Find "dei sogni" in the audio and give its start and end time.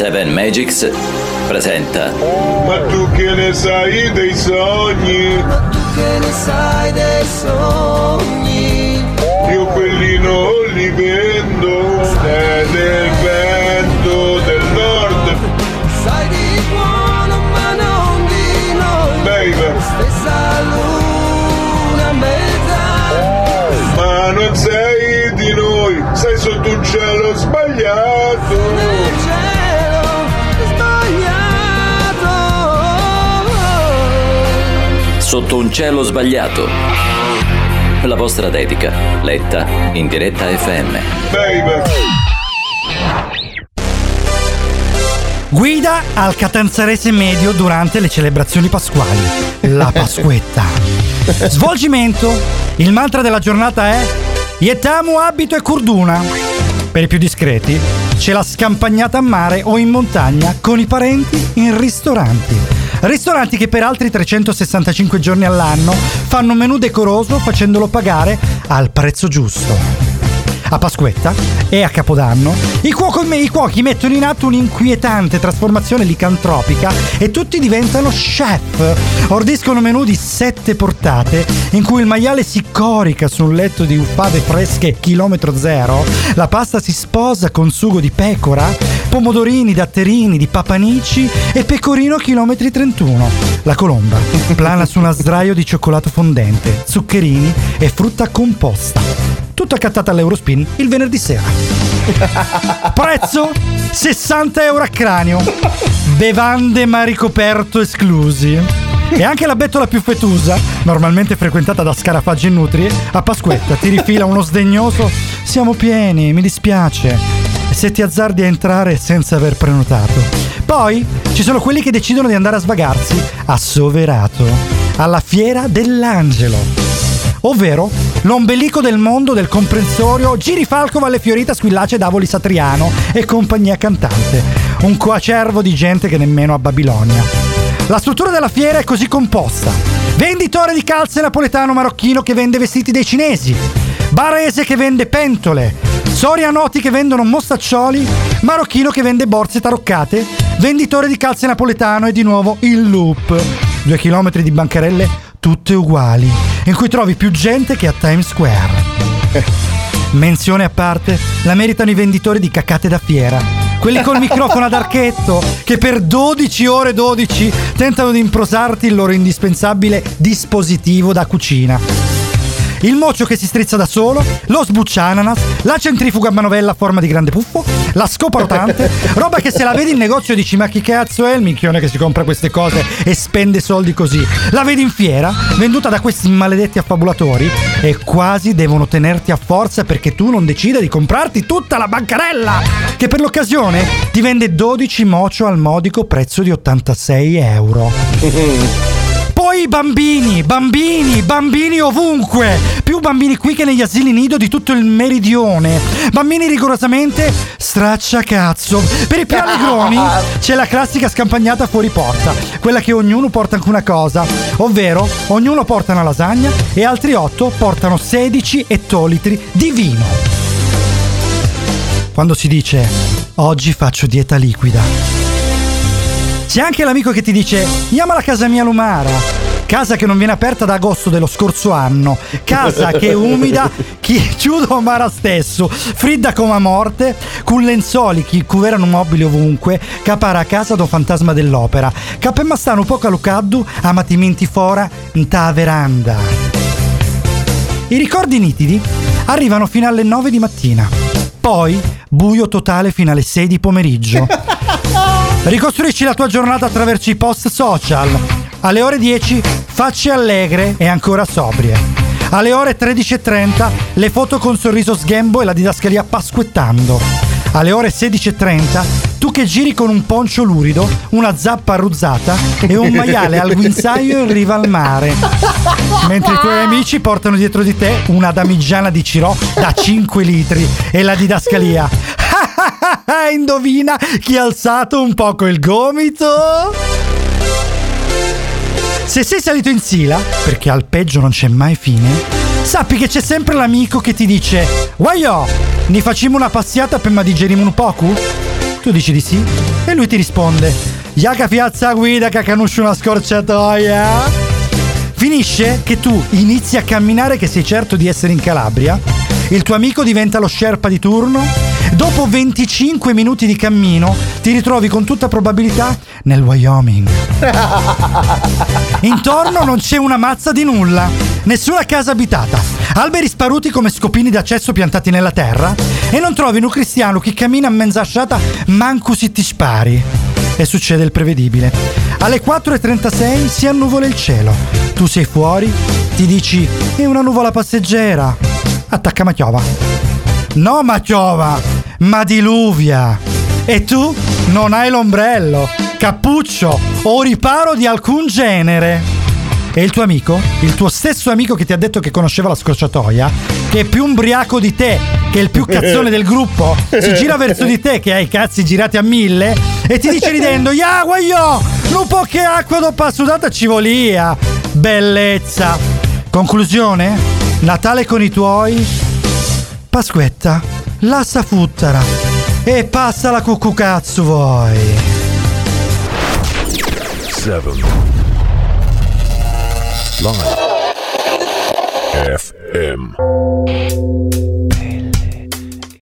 4.12-5.36, 6.92-9.04